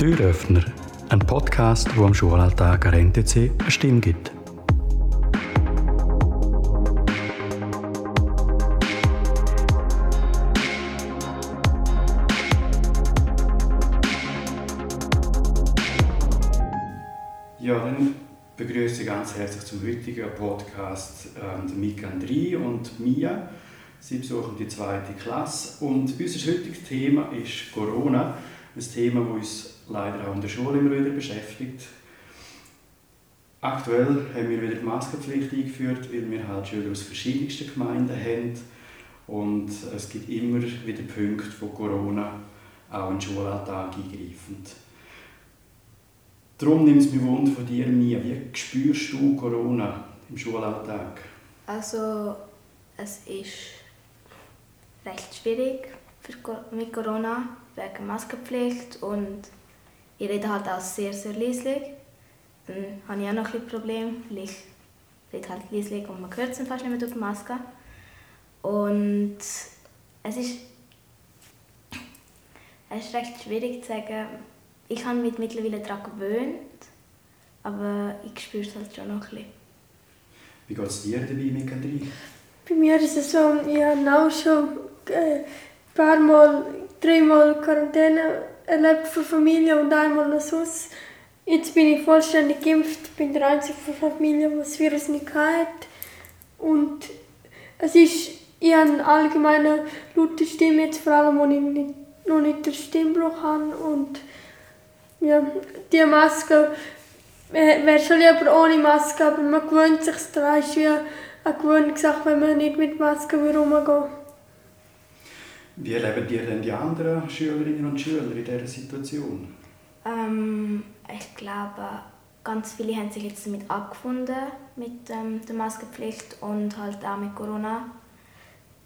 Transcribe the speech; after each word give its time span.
Türöffner, 0.00 0.64
ein 1.10 1.18
Podcast, 1.18 1.94
wo 1.94 2.06
am 2.06 2.14
Schulalltag 2.14 2.86
an 2.86 3.12
NTC 3.12 3.50
eine 3.58 3.70
Stimme 3.70 4.00
gibt. 4.00 4.32
Ja, 17.58 17.78
dann 17.84 18.14
begrüße 18.56 19.02
ich 19.02 19.06
ganz 19.06 19.36
herzlich 19.36 19.66
zum 19.66 19.82
heutigen 19.86 20.30
Podcast 20.34 21.26
ähm, 21.36 21.78
Mika 21.78 22.08
Andri 22.08 22.56
und 22.56 22.98
Mia. 22.98 23.50
Sie 24.00 24.16
besuchen 24.16 24.56
die 24.58 24.66
zweite 24.66 25.12
Klasse 25.12 25.84
und 25.84 26.18
unser 26.18 26.50
heutiges 26.50 26.84
Thema 26.88 27.30
ist 27.32 27.70
Corona. 27.74 28.38
Ein 28.74 28.94
Thema, 28.94 29.20
das 29.20 29.28
uns 29.28 29.79
leider 29.90 30.28
auch 30.28 30.34
in 30.34 30.40
der 30.40 30.48
Schule 30.48 30.78
immer 30.78 30.92
wieder 30.92 31.10
beschäftigt. 31.10 31.86
Aktuell 33.60 34.26
haben 34.34 34.48
wir 34.48 34.62
wieder 34.62 34.74
die 34.74 34.84
Maskenpflicht 34.84 35.52
eingeführt, 35.52 36.10
weil 36.12 36.30
wir 36.30 36.48
halt 36.48 36.66
Schüler 36.66 36.90
aus 36.90 37.02
verschiedensten 37.02 37.72
Gemeinden 37.72 38.16
haben. 38.16 38.54
Und 39.26 39.70
es 39.94 40.08
gibt 40.08 40.28
immer 40.30 40.62
wieder 40.62 41.02
Punkte 41.02 41.50
von 41.50 41.74
Corona 41.74 42.40
auch 42.90 43.10
in 43.10 43.18
den 43.18 43.20
Schulalltag 43.20 43.94
eingreifen. 43.94 44.64
Darum 46.58 46.84
nimmt 46.84 47.02
es 47.02 47.12
mich 47.12 47.22
Wunder 47.22 47.52
von 47.52 47.66
dir, 47.66 47.86
Mia. 47.86 48.18
Wie 48.22 48.40
spürst 48.52 49.12
du 49.12 49.36
Corona 49.36 50.04
im 50.28 50.36
Schulalltag? 50.36 51.20
Also, 51.66 52.36
es 52.96 53.20
ist 53.26 53.80
recht 55.06 55.34
schwierig 55.34 55.88
mit 56.72 56.92
Corona 56.92 57.56
wegen 57.76 58.06
Maskenpflicht 58.06 59.02
und 59.02 59.42
ich 60.20 60.28
rede 60.28 60.48
halt 60.48 60.68
auch 60.68 60.80
sehr, 60.80 61.12
sehr 61.14 61.32
leislich. 61.32 61.82
Dann 62.66 62.76
habe 63.08 63.22
ich 63.22 63.28
auch 63.28 63.32
noch 63.32 63.54
ein 63.54 63.66
Problem, 63.66 64.22
weil 64.28 64.44
ich 64.44 64.56
rede 65.32 65.48
halt 65.48 65.62
leislich 65.70 66.06
und 66.08 66.20
man 66.20 66.36
hört 66.36 66.50
es 66.50 66.58
fast 66.58 66.84
nicht 66.84 66.90
mehr 66.90 66.98
durch 66.98 67.12
die 67.12 67.18
Maske. 67.18 67.54
Und 68.60 69.38
es 69.38 70.36
ist, 70.36 70.58
es 72.90 73.06
ist 73.06 73.14
recht 73.14 73.42
schwierig 73.42 73.82
zu 73.82 73.88
sagen, 73.88 74.26
ich 74.88 75.04
habe 75.06 75.18
mich 75.18 75.38
mittlerweile 75.38 75.80
daran 75.80 76.02
gewöhnt, 76.02 76.58
aber 77.62 78.14
ich 78.22 78.44
spüre 78.44 78.64
es 78.64 78.76
halt 78.76 78.94
schon 78.94 79.08
noch 79.08 79.14
ein 79.14 79.20
bisschen. 79.20 79.46
Wie 80.68 80.74
geht 80.74 80.86
es 80.86 81.02
dir 81.02 81.20
dabei 81.20 81.32
mit 81.32 81.66
Kadri? 81.66 82.06
Bei 82.68 82.74
mir 82.74 83.00
ist 83.00 83.16
es 83.16 83.32
so, 83.32 83.54
ich 83.66 83.82
habe 83.82 84.26
auch 84.26 84.30
schon 84.30 84.68
äh, 85.08 85.38
ein 85.38 85.44
paar 85.94 86.20
Mal, 86.20 86.66
dreimal 87.00 87.58
Quarantäne 87.62 88.49
erlebt 88.70 89.08
für 89.08 89.22
Familie 89.22 89.80
und 89.80 89.92
einmal 89.92 90.28
noch 90.28 90.40
sonst. 90.40 90.92
Jetzt 91.44 91.74
bin 91.74 91.86
ich 91.86 92.04
vollständig 92.04 92.62
geimpft, 92.62 93.16
bin 93.16 93.32
der 93.32 93.46
einzige 93.46 93.74
von 93.74 94.12
Familie, 94.12 94.48
der 94.48 94.58
das 94.58 94.78
Virus 94.78 95.08
nicht 95.08 95.34
hat. 95.34 95.66
Und 96.58 97.06
es 97.78 97.94
ist, 97.94 98.30
ich 98.60 98.74
habe 98.74 98.90
eine 98.90 99.06
allgemeine 99.06 99.86
laute 100.14 100.46
Stimme, 100.46 100.84
jetzt 100.84 101.00
vor 101.00 101.14
allem, 101.14 101.38
wo 101.38 101.44
ich 101.46 101.60
nicht, 101.60 101.94
noch 102.26 102.40
nicht 102.40 102.64
den 102.64 102.74
Stimmbruch 102.74 103.42
habe. 103.42 103.74
Und 103.76 104.20
ja, 105.20 105.42
die 105.90 106.04
Maske 106.04 106.70
wäre 107.50 107.98
schon 107.98 108.18
lieber 108.18 108.62
ohne 108.62 108.78
Maske, 108.78 109.24
aber 109.24 109.42
man 109.42 109.68
gewöhnt 109.68 110.04
sich 110.04 110.14
daran. 110.32 110.60
Es 110.60 110.68
ist 110.68 110.76
wie 110.76 110.86
eine 110.86 111.56
Gewöhnungssache, 111.60 112.20
wenn 112.26 112.40
man 112.40 112.58
nicht 112.58 112.76
mit 112.76 113.00
Maske 113.00 113.36
rumgehen 113.36 114.04
Wie 115.76 115.94
erleben 115.94 116.26
dir 116.26 116.44
denn 116.44 116.62
die 116.62 116.72
anderen 116.72 117.28
Schülerinnen 117.28 117.86
und 117.86 118.00
Schüler 118.00 118.22
in 118.22 118.44
dieser 118.44 118.66
Situation? 118.66 119.54
Ähm, 120.04 120.82
ich 121.08 121.34
glaube, 121.36 121.88
ganz 122.44 122.72
viele 122.74 122.94
haben 122.96 123.10
sich 123.10 123.24
jetzt 123.24 123.46
damit 123.46 123.70
abgefunden, 123.70 124.36
mit 124.76 125.10
ähm, 125.10 125.40
der 125.46 125.54
Maskenpflicht 125.54 126.36
und 126.40 126.76
halt 126.76 127.04
auch 127.04 127.16
mit 127.16 127.34
Corona. 127.34 127.90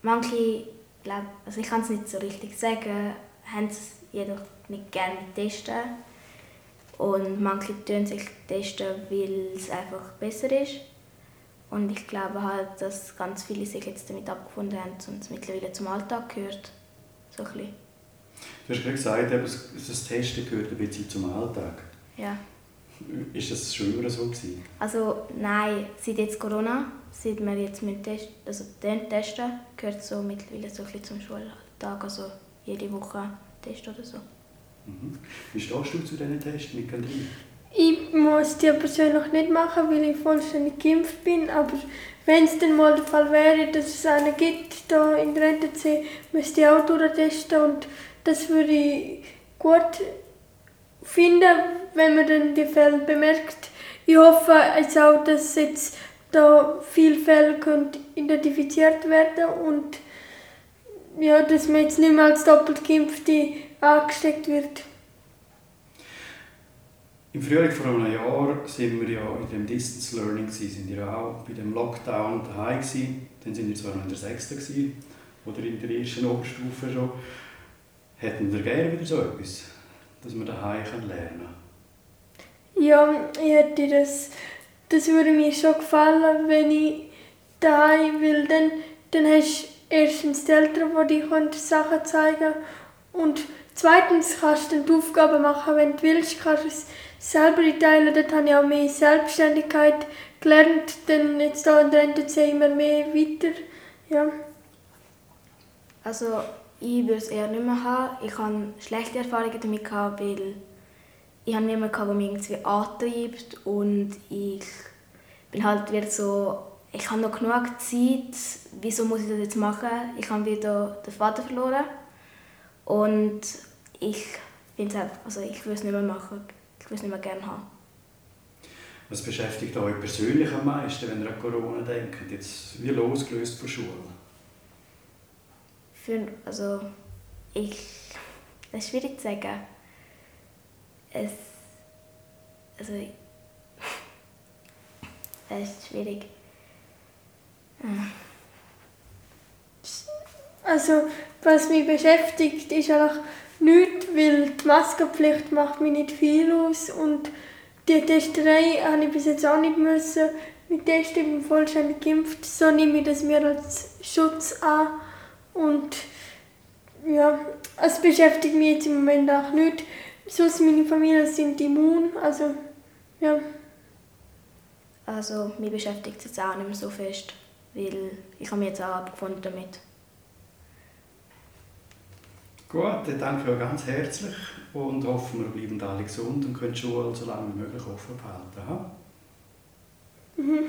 Manche, 0.02 0.64
glaub, 1.02 1.24
also 1.46 1.60
ich 1.60 1.66
kann 1.66 1.80
es 1.80 1.90
nicht 1.90 2.08
so 2.08 2.18
richtig 2.18 2.58
sagen, 2.58 3.14
haben 3.44 3.66
es 3.66 3.96
jedoch 4.12 4.40
nicht 4.68 4.90
gerne 4.92 5.18
testen 5.34 5.74
und 6.98 7.40
manche 7.40 7.72
tun 7.84 8.06
sich 8.06 8.22
testen, 8.48 8.86
weil 9.10 9.48
es 9.54 9.70
einfach 9.70 10.12
besser 10.20 10.50
ist. 10.62 10.80
Und 11.70 11.90
ich 11.90 12.06
glaube 12.06 12.42
halt, 12.42 12.80
dass 12.80 13.16
ganz 13.16 13.44
viele 13.44 13.66
sich 13.66 13.84
jetzt 13.84 14.08
damit 14.08 14.28
abgefunden 14.28 14.78
haben 14.78 14.92
und 15.08 15.22
es 15.22 15.30
mittlerweile 15.30 15.72
zum 15.72 15.88
Alltag 15.88 16.34
gehört. 16.34 16.70
So 17.36 17.42
ein 17.42 17.52
bisschen. 17.52 17.74
Du 18.66 18.74
hast 18.74 18.82
gerade 18.82 18.94
gesagt, 18.94 19.78
das 19.88 20.04
Testen 20.04 20.48
gehört 20.48 20.70
ein 20.70 20.78
bisschen 20.78 21.08
zum 21.08 21.32
Alltag. 21.32 21.82
Ja. 22.16 22.36
Ist 23.32 23.50
das 23.50 23.74
schon 23.74 23.98
immer 23.98 24.08
so 24.08 24.26
gewesen? 24.26 24.62
Also 24.78 25.26
nein, 25.36 25.86
seit 26.00 26.18
jetzt 26.18 26.38
Corona, 26.38 26.92
seit 27.10 27.40
wir 27.40 27.54
jetzt 27.54 27.82
mit 27.82 28.02
Test, 28.02 28.28
also 28.46 28.64
den 28.82 29.08
testen, 29.08 29.50
gehört 29.76 30.02
so 30.02 30.22
mittlerweile 30.22 30.70
so 30.70 30.82
ein 30.82 30.92
bisschen 30.92 31.04
zum 31.04 31.20
Schulalltag, 31.20 32.04
also 32.04 32.30
jede 32.64 32.90
Woche 32.92 33.28
Test 33.60 33.88
oder 33.88 34.04
so. 34.04 34.18
Mhm. 34.86 35.18
Wie 35.52 35.60
stehst 35.60 35.94
du 35.94 36.04
zu 36.04 36.16
diesen 36.16 36.38
Tests 36.38 36.74
mit 36.74 36.88
Kandrin? 36.88 37.26
Muss 38.14 38.58
die 38.58 38.70
persönlich 38.70 39.32
nicht 39.32 39.50
machen, 39.50 39.90
weil 39.90 40.04
ich 40.04 40.16
vollständig 40.16 40.78
geimpft 40.78 41.24
bin, 41.24 41.50
aber 41.50 41.72
wenn 42.26 42.44
es 42.44 42.56
dann 42.58 42.76
mal 42.76 42.94
der 42.94 43.04
Fall 43.04 43.32
wäre, 43.32 43.72
dass 43.72 43.86
es 43.86 44.06
einen 44.06 44.36
gibt 44.36 44.84
da 44.86 45.16
in 45.16 45.34
der 45.34 45.54
NTC, 45.54 46.04
müsste 46.30 46.60
ich 46.60 46.68
auch 46.68 46.86
durchtesten 46.86 47.60
und 47.60 47.88
das 48.22 48.48
würde 48.48 48.70
ich 48.70 49.24
gut 49.58 50.00
finden, 51.02 51.58
wenn 51.94 52.14
man 52.14 52.26
dann 52.28 52.54
die 52.54 52.66
Fälle 52.66 52.98
bemerkt. 52.98 53.68
Ich 54.06 54.16
hoffe 54.16 54.54
jetzt 54.78 54.96
auch, 54.96 55.24
dass 55.24 55.56
jetzt 55.56 55.96
da 56.30 56.80
viele 56.88 57.16
Fälle 57.16 57.56
identifiziert 58.14 59.08
werden 59.10 59.44
und 59.66 59.98
ja, 61.18 61.42
dass 61.42 61.66
man 61.66 61.82
jetzt 61.82 61.98
nicht 61.98 62.12
mehr 62.12 62.26
als 62.26 62.44
doppelt 62.44 62.86
Geimpfte 62.86 63.54
angesteckt 63.80 64.46
wird. 64.46 64.84
Im 67.34 67.42
Frühling 67.42 67.72
vor 67.72 67.86
einem 67.86 68.12
Jahr 68.12 68.56
sind 68.64 69.00
wir 69.00 69.10
ja 69.10 69.20
in 69.40 69.48
dem 69.50 69.66
Distance 69.66 70.14
Learning 70.14 70.46
gewesen, 70.46 70.70
sind 70.70 70.88
wir 70.88 71.04
auch 71.04 71.42
bei 71.44 71.52
dem 71.52 71.74
Lockdown 71.74 72.44
daheim 72.44 72.78
gewesen. 72.78 73.28
Dann 73.42 73.52
sind 73.52 73.68
wir 73.68 73.74
zwar 73.74 73.96
noch 73.96 74.04
in 74.04 74.08
der 74.08 74.16
sechsten 74.16 74.54
gewesen, 74.54 75.02
oder 75.44 75.58
in 75.58 75.80
der 75.80 75.90
ersten 75.90 76.26
Oberstufe 76.26 76.92
schon. 76.92 77.10
Hätten 78.18 78.52
wir 78.52 78.62
gerne 78.62 78.92
wieder 78.92 79.04
so 79.04 79.20
etwas, 79.20 79.64
dass 80.22 80.38
wir 80.38 80.44
daheim 80.44 80.84
lernen 81.08 81.40
können? 82.76 82.86
Ja, 82.86 83.12
ich 83.42 83.52
hätte 83.52 83.88
das, 83.88 84.30
das 84.88 85.08
würde 85.08 85.32
mir 85.32 85.52
schon 85.52 85.74
gefallen, 85.74 86.46
wenn 86.46 86.70
ich 86.70 87.10
daheim 87.58 88.20
will. 88.20 88.46
Dann, 88.46 88.70
dann 89.10 89.26
hast 89.26 89.64
du 89.64 89.68
erstens 89.90 90.44
die 90.44 90.52
Eltern, 90.52 90.92
die 91.02 91.14
dir 91.14 91.28
Sachen 91.52 92.04
zeigen 92.04 92.38
können 92.38 92.54
und 93.12 93.40
zweitens 93.74 94.36
kannst 94.40 94.70
du 94.70 94.84
die 94.84 94.92
Aufgaben 94.92 95.42
machen, 95.42 95.74
wenn 95.74 95.96
du 95.96 96.02
willst, 96.02 96.40
kannst 96.40 96.64
du 96.64 96.70
selber 97.18 97.62
teilen. 97.78 98.14
Dort 98.14 98.32
habe 98.32 98.48
ich 98.48 98.54
auch 98.54 98.66
mehr 98.66 98.88
Selbstständigkeit 98.88 100.06
gelernt, 100.40 100.96
dann 101.06 101.40
jetzt 101.40 101.66
in 101.66 101.90
der 101.90 102.04
NTC 102.04 102.50
immer 102.50 102.68
mehr 102.68 103.06
weiter. 103.06 103.54
Ja. 104.10 104.26
Also 106.02 106.26
ich 106.80 107.02
würde 107.06 107.14
es 107.14 107.28
eher 107.28 107.48
nicht 107.48 107.64
mehr 107.64 107.82
haben. 107.82 108.16
Ich 108.24 108.36
hatte 108.36 108.74
schlechte 108.78 109.18
Erfahrungen 109.18 109.58
damit, 109.60 109.84
gehabt, 109.84 110.20
weil 110.20 110.56
ich 111.46 111.54
habe 111.54 111.64
niemanden, 111.64 111.94
der 111.96 112.14
mich 112.14 112.26
irgendwie 112.26 112.64
antreibt 112.64 113.66
und 113.66 114.12
ich 114.28 114.62
bin 115.50 115.64
halt 115.64 115.90
wieder 115.92 116.06
so, 116.06 116.58
ich 116.92 117.10
habe 117.10 117.20
noch 117.20 117.38
genug 117.38 117.80
Zeit, 117.80 118.34
wieso 118.80 119.04
muss 119.04 119.20
ich 119.20 119.28
das 119.28 119.38
jetzt 119.38 119.56
machen? 119.56 119.88
Ich 120.18 120.30
habe 120.30 120.44
wieder 120.44 121.02
den 121.06 121.12
Vater 121.12 121.42
verloren 121.42 121.84
und 122.84 123.40
ich 124.00 124.26
finde 124.76 124.98
einfach, 124.98 125.18
also 125.24 125.40
ich 125.40 125.64
würde 125.64 125.74
es 125.74 125.84
nicht 125.84 125.92
mehr 125.92 126.02
machen, 126.02 126.46
ich 126.84 126.90
würde 126.90 126.96
es 126.96 127.02
nicht 127.02 127.10
mehr 127.10 127.20
gerne 127.20 127.46
haben. 127.46 127.62
Was 129.08 129.22
beschäftigt 129.22 129.74
euch 129.76 129.98
persönlich 130.00 130.52
am 130.52 130.66
meisten, 130.66 131.08
wenn 131.10 131.22
ihr 131.22 131.28
an 131.28 131.40
Corona 131.40 131.82
denkt, 131.82 132.30
jetzt 132.30 132.82
wie 132.82 132.90
losgelöst 132.90 133.58
von 133.58 133.68
Schule? 133.68 133.88
Für, 135.94 136.28
also 136.44 136.80
ich, 137.54 137.78
das 138.70 138.84
ist 138.84 138.90
schwierig 138.90 139.16
zu 139.16 139.24
sagen. 139.24 139.60
Es, 141.10 141.32
also, 142.78 142.92
es 145.48 145.70
ist 145.70 145.88
schwierig. 145.88 146.26
Also, 150.62 151.08
was 151.44 151.68
mich 151.68 151.86
beschäftigt, 151.86 152.72
ist 152.72 152.90
einfach 152.90 153.18
nichts, 153.60 154.06
weil 154.14 154.50
die 154.50 154.66
Maskenpflicht 154.66 155.52
macht 155.52 155.80
mir 155.80 155.90
nicht 155.90 156.10
viel 156.12 156.52
aus 156.52 156.90
und 156.90 157.30
die 157.88 158.00
Testerei 158.00 158.80
habe 158.82 159.04
ich 159.04 159.10
bis 159.10 159.26
jetzt 159.26 159.46
auch 159.46 159.60
nicht 159.60 159.76
müssen. 159.76 160.30
Mit 160.68 160.86
Testen 160.86 161.24
bin 161.24 161.40
ich 161.40 161.46
vollständig 161.46 162.00
geimpft, 162.00 162.44
so 162.44 162.70
nehme 162.70 162.98
ich 162.98 163.04
das 163.04 163.22
mir 163.22 163.44
als 163.44 163.96
Schutz 164.02 164.60
an 164.62 164.88
und 165.52 165.96
ja, 167.06 167.38
es 167.82 168.00
beschäftigt 168.00 168.54
mich 168.54 168.76
jetzt 168.76 168.86
im 168.86 168.96
Moment 168.96 169.30
auch 169.30 169.52
nicht, 169.52 169.84
sonst 170.26 170.60
meine 170.60 170.84
Familie 170.84 171.26
sind 171.26 171.60
immun, 171.60 172.16
also 172.22 172.54
ja. 173.20 173.38
Also 175.06 175.52
mich 175.58 175.70
beschäftigt 175.70 176.16
es 176.18 176.24
jetzt 176.24 176.40
auch 176.40 176.56
nicht 176.56 176.66
mehr 176.66 176.74
so 176.74 176.88
fest, 176.88 177.34
weil 177.74 178.10
ich 178.38 178.50
habe 178.50 178.58
mich 178.58 178.70
jetzt 178.70 178.80
auch 178.80 178.96
abgefunden 178.96 179.42
damit. 179.42 179.80
Gut, 182.74 183.06
dann 183.06 183.20
danke 183.20 183.42
ich 183.44 183.48
euch 183.50 183.58
ganz 183.60 183.86
herzlich 183.86 184.34
und 184.72 185.06
hoffen, 185.06 185.44
wir 185.44 185.62
bleiben 185.62 185.80
alle 185.80 186.02
gesund 186.02 186.44
und 186.44 186.54
können 186.54 186.72
die 186.72 186.80
Schule 186.80 187.14
so 187.14 187.26
lange 187.26 187.54
wie 187.54 187.60
möglich 187.60 187.82
offen 187.86 188.16
behalten. 188.16 188.68
Ha? 188.68 188.90
Mhm. 190.36 190.64